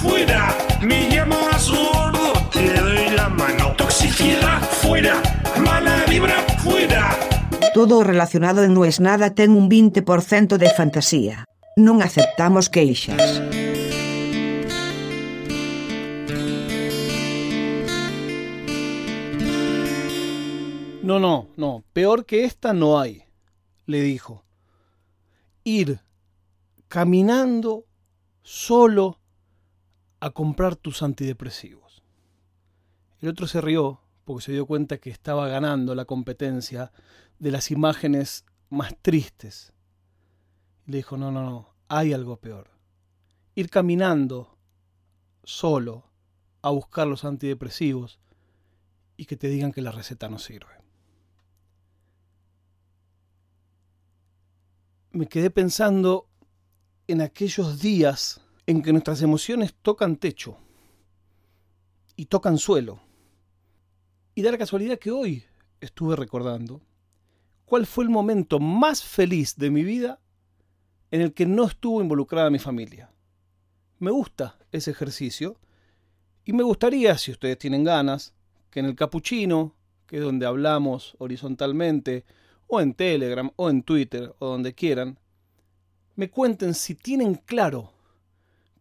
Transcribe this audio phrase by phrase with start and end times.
[0.00, 0.56] fuera.
[0.80, 3.74] Me llamo absurdo, te doy la mano.
[3.76, 5.22] Toxicidad, fuera.
[5.62, 7.16] Mala vibra, fuera.
[7.74, 11.44] Todo relacionado en Nues Nada ten un 20% de fantasía.
[11.76, 13.40] Non aceptamos queixas.
[21.02, 21.82] No, no, no.
[21.92, 23.24] Peor que esta no hay,
[23.86, 24.44] le dijo.
[25.64, 26.00] Ir
[26.88, 27.86] caminando
[28.42, 29.19] solo
[30.20, 32.02] a comprar tus antidepresivos.
[33.20, 36.92] El otro se rió porque se dio cuenta que estaba ganando la competencia
[37.38, 39.72] de las imágenes más tristes.
[40.86, 42.70] Le dijo, no, no, no, hay algo peor.
[43.54, 44.56] Ir caminando
[45.42, 46.10] solo
[46.62, 48.20] a buscar los antidepresivos
[49.16, 50.80] y que te digan que la receta no sirve.
[55.12, 56.28] Me quedé pensando
[57.08, 60.58] en aquellos días en que nuestras emociones tocan techo
[62.16, 63.00] y tocan suelo.
[64.34, 65.44] Y da la casualidad que hoy
[65.80, 66.80] estuve recordando
[67.64, 70.20] cuál fue el momento más feliz de mi vida
[71.10, 73.10] en el que no estuvo involucrada mi familia.
[73.98, 75.58] Me gusta ese ejercicio
[76.44, 78.34] y me gustaría, si ustedes tienen ganas,
[78.70, 79.74] que en el capuchino,
[80.06, 82.24] que es donde hablamos horizontalmente,
[82.66, 85.18] o en Telegram, o en Twitter, o donde quieran,
[86.16, 87.92] me cuenten si tienen claro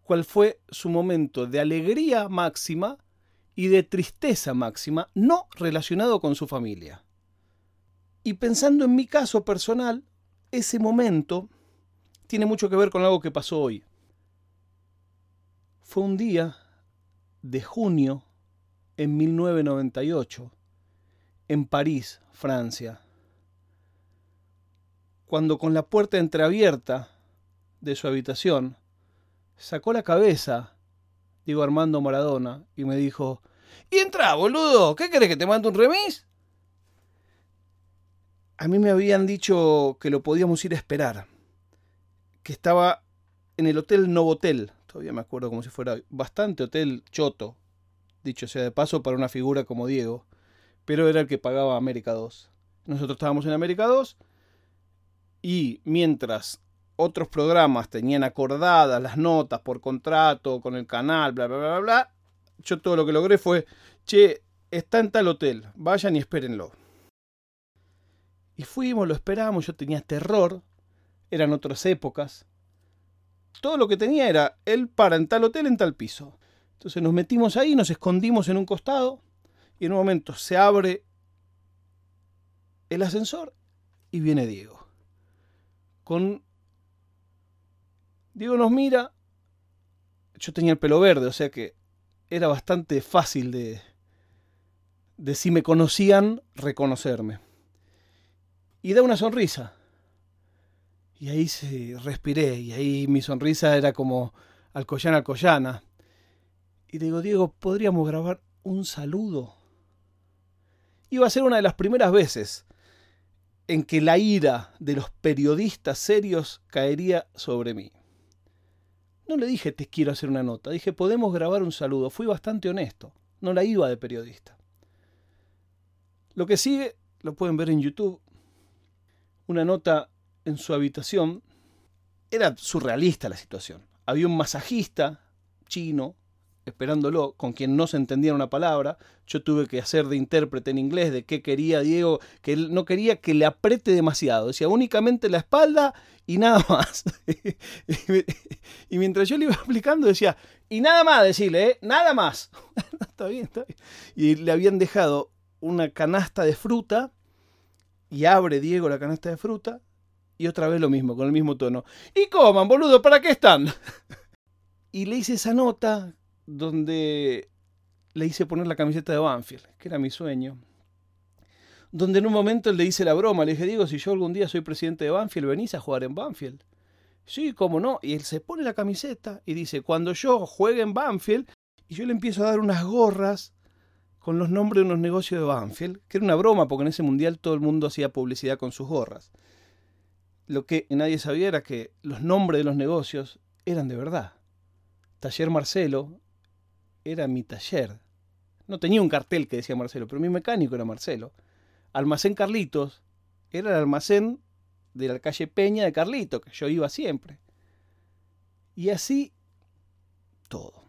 [0.09, 2.97] cuál fue su momento de alegría máxima
[3.53, 7.05] y de tristeza máxima no relacionado con su familia.
[8.23, 10.03] Y pensando en mi caso personal,
[10.49, 11.47] ese momento
[12.25, 13.83] tiene mucho que ver con algo que pasó hoy.
[15.83, 16.57] Fue un día
[17.43, 18.23] de junio
[18.97, 20.51] en 1998,
[21.49, 22.99] en París, Francia,
[25.27, 27.11] cuando con la puerta entreabierta
[27.79, 28.75] de su habitación,
[29.59, 30.73] sacó la cabeza,
[31.45, 33.43] digo Armando Maradona, y me dijo,
[33.91, 36.25] y entra, boludo, ¿qué querés que te mande un remis?
[38.57, 41.27] A mí me habían dicho que lo podíamos ir a esperar,
[42.41, 43.03] que estaba
[43.57, 47.55] en el Hotel Novotel, todavía me acuerdo como si fuera bastante hotel choto,
[48.23, 50.25] dicho sea de paso para una figura como Diego,
[50.85, 52.49] pero era el que pagaba América 2.
[52.85, 54.17] Nosotros estábamos en América 2
[55.41, 56.61] y mientras
[57.01, 62.13] otros programas tenían acordadas las notas por contrato con el canal, bla, bla, bla, bla,
[62.57, 63.65] yo todo lo que logré fue,
[64.03, 66.73] che, está en tal hotel, vayan y espérenlo.
[68.57, 70.61] Y fuimos, lo esperamos, yo tenía terror,
[71.31, 72.45] eran otras épocas.
[73.61, 76.37] Todo lo que tenía era, él para en tal hotel, en tal piso.
[76.73, 79.21] Entonces nos metimos ahí, nos escondimos en un costado
[79.79, 81.05] y en un momento se abre
[82.89, 83.53] el ascensor
[84.11, 84.85] y viene Diego.
[86.03, 86.43] Con
[88.39, 89.11] Diego nos mira.
[90.35, 91.75] Yo tenía el pelo verde, o sea que
[92.29, 93.81] era bastante fácil de,
[95.17, 97.39] de si me conocían, reconocerme.
[98.81, 99.73] Y da una sonrisa.
[101.19, 104.33] Y ahí se respiré, y ahí mi sonrisa era como
[104.71, 105.83] Alcoyana, Alcoyana.
[106.87, 109.53] Y digo, Diego, ¿podríamos grabar un saludo?
[111.09, 112.65] Iba a ser una de las primeras veces
[113.67, 117.91] en que la ira de los periodistas serios caería sobre mí.
[119.29, 122.09] No le dije te quiero hacer una nota, dije podemos grabar un saludo.
[122.09, 124.57] Fui bastante honesto, no la iba de periodista.
[126.33, 128.19] Lo que sigue lo pueden ver en YouTube.
[129.45, 130.09] Una nota
[130.45, 131.43] en su habitación.
[132.31, 133.85] Era surrealista la situación.
[134.07, 135.21] Había un masajista
[135.67, 136.15] chino
[136.69, 138.97] esperándolo, con quien no se entendía una palabra.
[139.27, 142.85] Yo tuve que hacer de intérprete en inglés de qué quería Diego, que él no
[142.85, 144.47] quería que le apriete demasiado.
[144.47, 145.93] Decía únicamente la espalda
[146.25, 147.03] y nada más.
[148.89, 150.37] y mientras yo le iba explicando decía,
[150.69, 151.79] y nada más, decirle, ¿eh?
[151.81, 152.51] nada más.
[153.01, 153.77] está bien, está bien.
[154.15, 157.11] Y le habían dejado una canasta de fruta
[158.09, 159.81] y abre Diego la canasta de fruta
[160.39, 161.83] y otra vez lo mismo, con el mismo tono.
[162.15, 163.67] Y coman, boludo, ¿para qué están?
[164.91, 166.15] y le hice esa nota
[166.49, 167.47] donde
[168.13, 170.57] le hice poner la camiseta de Banfield, que era mi sueño.
[171.91, 174.47] Donde en un momento le hice la broma, le dije, Diego, si yo algún día
[174.47, 176.63] soy presidente de Banfield, venís a jugar en Banfield.
[177.25, 177.99] Sí, cómo no.
[178.01, 181.47] Y él se pone la camiseta y dice, cuando yo juegue en Banfield,
[181.87, 183.53] y yo le empiezo a dar unas gorras
[184.17, 187.03] con los nombres de unos negocios de Banfield, que era una broma, porque en ese
[187.03, 189.31] mundial todo el mundo hacía publicidad con sus gorras.
[190.47, 194.33] Lo que nadie sabía era que los nombres de los negocios eran de verdad.
[195.19, 196.19] Taller Marcelo
[197.03, 197.99] era mi taller.
[198.67, 201.31] No tenía un cartel que decía Marcelo, pero mi mecánico era Marcelo.
[201.93, 203.01] Almacén Carlitos
[203.51, 204.39] era el almacén
[204.93, 207.39] de la calle Peña de Carlito, que yo iba siempre.
[208.75, 209.33] Y así
[210.47, 210.83] todo.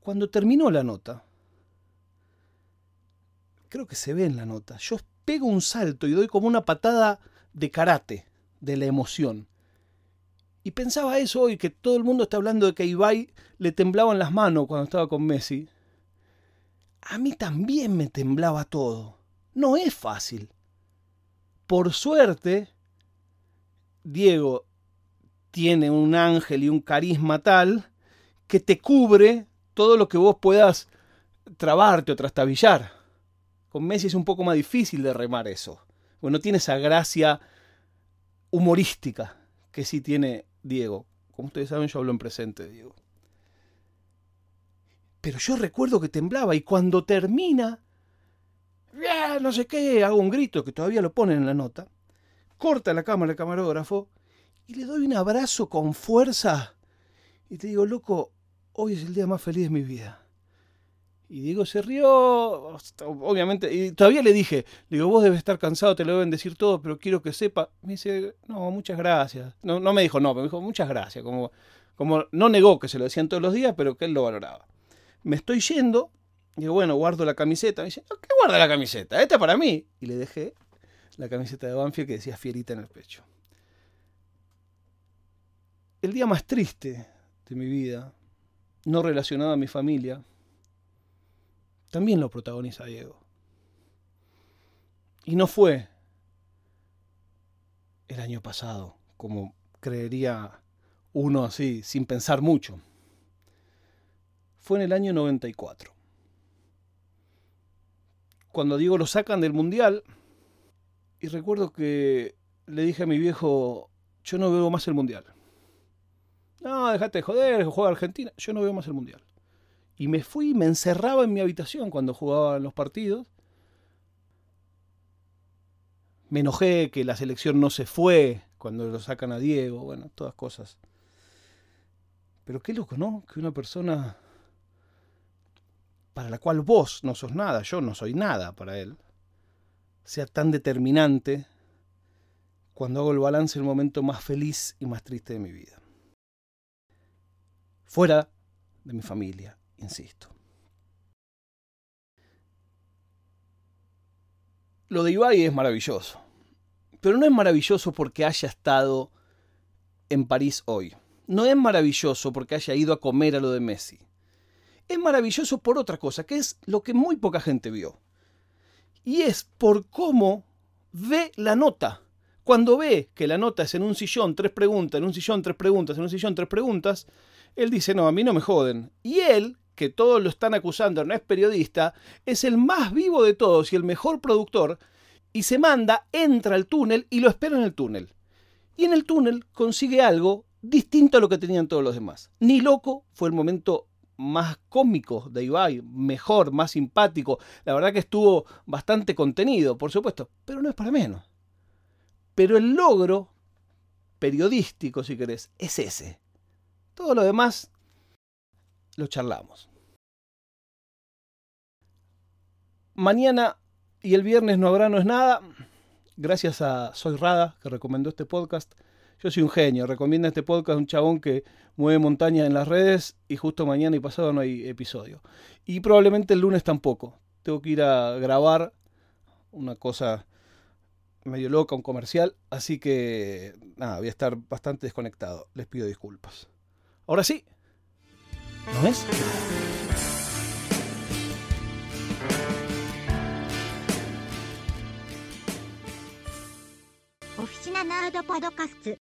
[0.00, 1.24] Cuando terminó la nota,
[3.68, 6.64] creo que se ve en la nota, yo pego un salto y doy como una
[6.64, 7.20] patada
[7.52, 8.26] de karate,
[8.60, 9.46] de la emoción.
[10.62, 14.18] Y pensaba eso hoy, que todo el mundo está hablando de que Ibai le temblaban
[14.18, 15.68] las manos cuando estaba con Messi.
[17.02, 19.16] A mí también me temblaba todo.
[19.54, 20.50] No es fácil.
[21.66, 22.68] Por suerte,
[24.04, 24.66] Diego
[25.50, 27.90] tiene un ángel y un carisma tal
[28.46, 30.88] que te cubre todo lo que vos puedas
[31.56, 32.92] trabarte o trastabillar.
[33.68, 35.80] Con Messi es un poco más difícil de remar eso.
[36.20, 37.40] Bueno, no tiene esa gracia
[38.50, 39.36] humorística
[39.70, 41.06] que sí tiene Diego.
[41.34, 42.94] Como ustedes saben, yo hablo en presente, Diego.
[45.20, 47.82] Pero yo recuerdo que temblaba y cuando termina,
[49.40, 51.88] no sé qué, hago un grito que todavía lo ponen en la nota,
[52.56, 54.08] corta la cámara el camarógrafo
[54.66, 56.74] y le doy un abrazo con fuerza
[57.50, 58.32] y te digo, loco,
[58.72, 60.19] hoy es el día más feliz de mi vida.
[61.32, 66.04] Y Diego se rió, obviamente, y todavía le dije, digo, vos debes estar cansado, te
[66.04, 67.70] lo deben decir todo, pero quiero que sepa.
[67.82, 69.54] Me dice, no, muchas gracias.
[69.62, 71.22] No, no me dijo no, me dijo muchas gracias.
[71.22, 71.52] Como,
[71.94, 74.66] como no negó que se lo decían todos los días, pero que él lo valoraba.
[75.22, 76.10] Me estoy yendo,
[76.56, 77.82] digo, bueno, guardo la camiseta.
[77.82, 79.22] Me dice, ¿qué guarda la camiseta?
[79.22, 79.86] Esta es para mí.
[80.00, 80.52] Y le dejé
[81.16, 83.22] la camiseta de Banfield que decía fierita en el pecho.
[86.02, 87.06] El día más triste
[87.48, 88.12] de mi vida,
[88.84, 90.24] no relacionado a mi familia,
[91.90, 93.20] también lo protagoniza Diego.
[95.24, 95.88] Y no fue
[98.08, 100.60] el año pasado, como creería
[101.12, 102.80] uno así, sin pensar mucho.
[104.58, 105.92] Fue en el año 94.
[108.52, 110.02] Cuando Diego lo sacan del Mundial,
[111.20, 112.34] y recuerdo que
[112.66, 113.90] le dije a mi viejo,
[114.24, 115.24] yo no veo más el Mundial.
[116.60, 118.32] No, déjate de joder, juega Argentina.
[118.36, 119.22] Yo no veo más el Mundial.
[120.00, 123.26] Y me fui y me encerraba en mi habitación cuando jugaban los partidos.
[126.30, 130.32] Me enojé que la selección no se fue cuando lo sacan a Diego, bueno, todas
[130.32, 130.78] cosas.
[132.46, 133.26] Pero qué loco, ¿no?
[133.30, 134.16] Que una persona
[136.14, 138.96] para la cual vos no sos nada, yo no soy nada para él,
[140.04, 141.46] sea tan determinante
[142.72, 145.78] cuando hago el balance el momento más feliz y más triste de mi vida.
[147.84, 148.30] Fuera
[148.84, 150.28] de mi familia, insisto.
[154.88, 156.20] Lo de Ibai es maravilloso,
[157.00, 159.10] pero no es maravilloso porque haya estado
[160.08, 160.94] en París hoy.
[161.26, 163.98] No es maravilloso porque haya ido a comer a lo de Messi.
[164.88, 168.00] Es maravilloso por otra cosa, que es lo que muy poca gente vio.
[169.04, 170.44] Y es por cómo
[170.90, 172.02] ve la nota.
[172.42, 175.54] Cuando ve que la nota es en un sillón, tres preguntas, en un sillón, tres
[175.54, 177.06] preguntas, en un sillón, tres preguntas,
[177.54, 178.90] él dice, no, a mí no me joden.
[179.04, 181.94] Y él, que todos lo están acusando, no es periodista,
[182.26, 184.78] es el más vivo de todos y el mejor productor,
[185.32, 188.12] y se manda, entra al túnel y lo espera en el túnel.
[188.76, 192.30] Y en el túnel consigue algo distinto a lo que tenían todos los demás.
[192.40, 193.86] Ni loco fue el momento
[194.18, 197.38] más cómico de Ibai, mejor, más simpático.
[197.64, 201.30] La verdad que estuvo bastante contenido, por supuesto, pero no es para menos.
[202.34, 203.32] Pero el logro
[204.18, 206.20] periodístico, si querés, es ese.
[206.92, 207.70] Todo lo demás
[208.96, 209.69] lo charlamos.
[213.00, 213.56] Mañana
[214.02, 215.40] y el viernes no habrá No es nada.
[216.18, 218.74] Gracias a Soy Rada, que recomendó este podcast.
[219.22, 221.42] Yo soy un genio, recomienda este podcast un chabón que
[221.76, 225.22] mueve montañas en las redes y justo mañana y pasado no hay episodio.
[225.64, 227.18] Y probablemente el lunes tampoco.
[227.42, 228.74] Tengo que ir a grabar
[229.50, 230.26] una cosa
[231.24, 235.48] medio loca, un comercial, así que nada, voy a estar bastante desconectado.
[235.54, 236.48] Les pido disculpas.
[237.06, 237.46] Ahora sí,
[238.82, 239.06] ¿no es?
[247.84, 248.99] ナナードパドカスツ。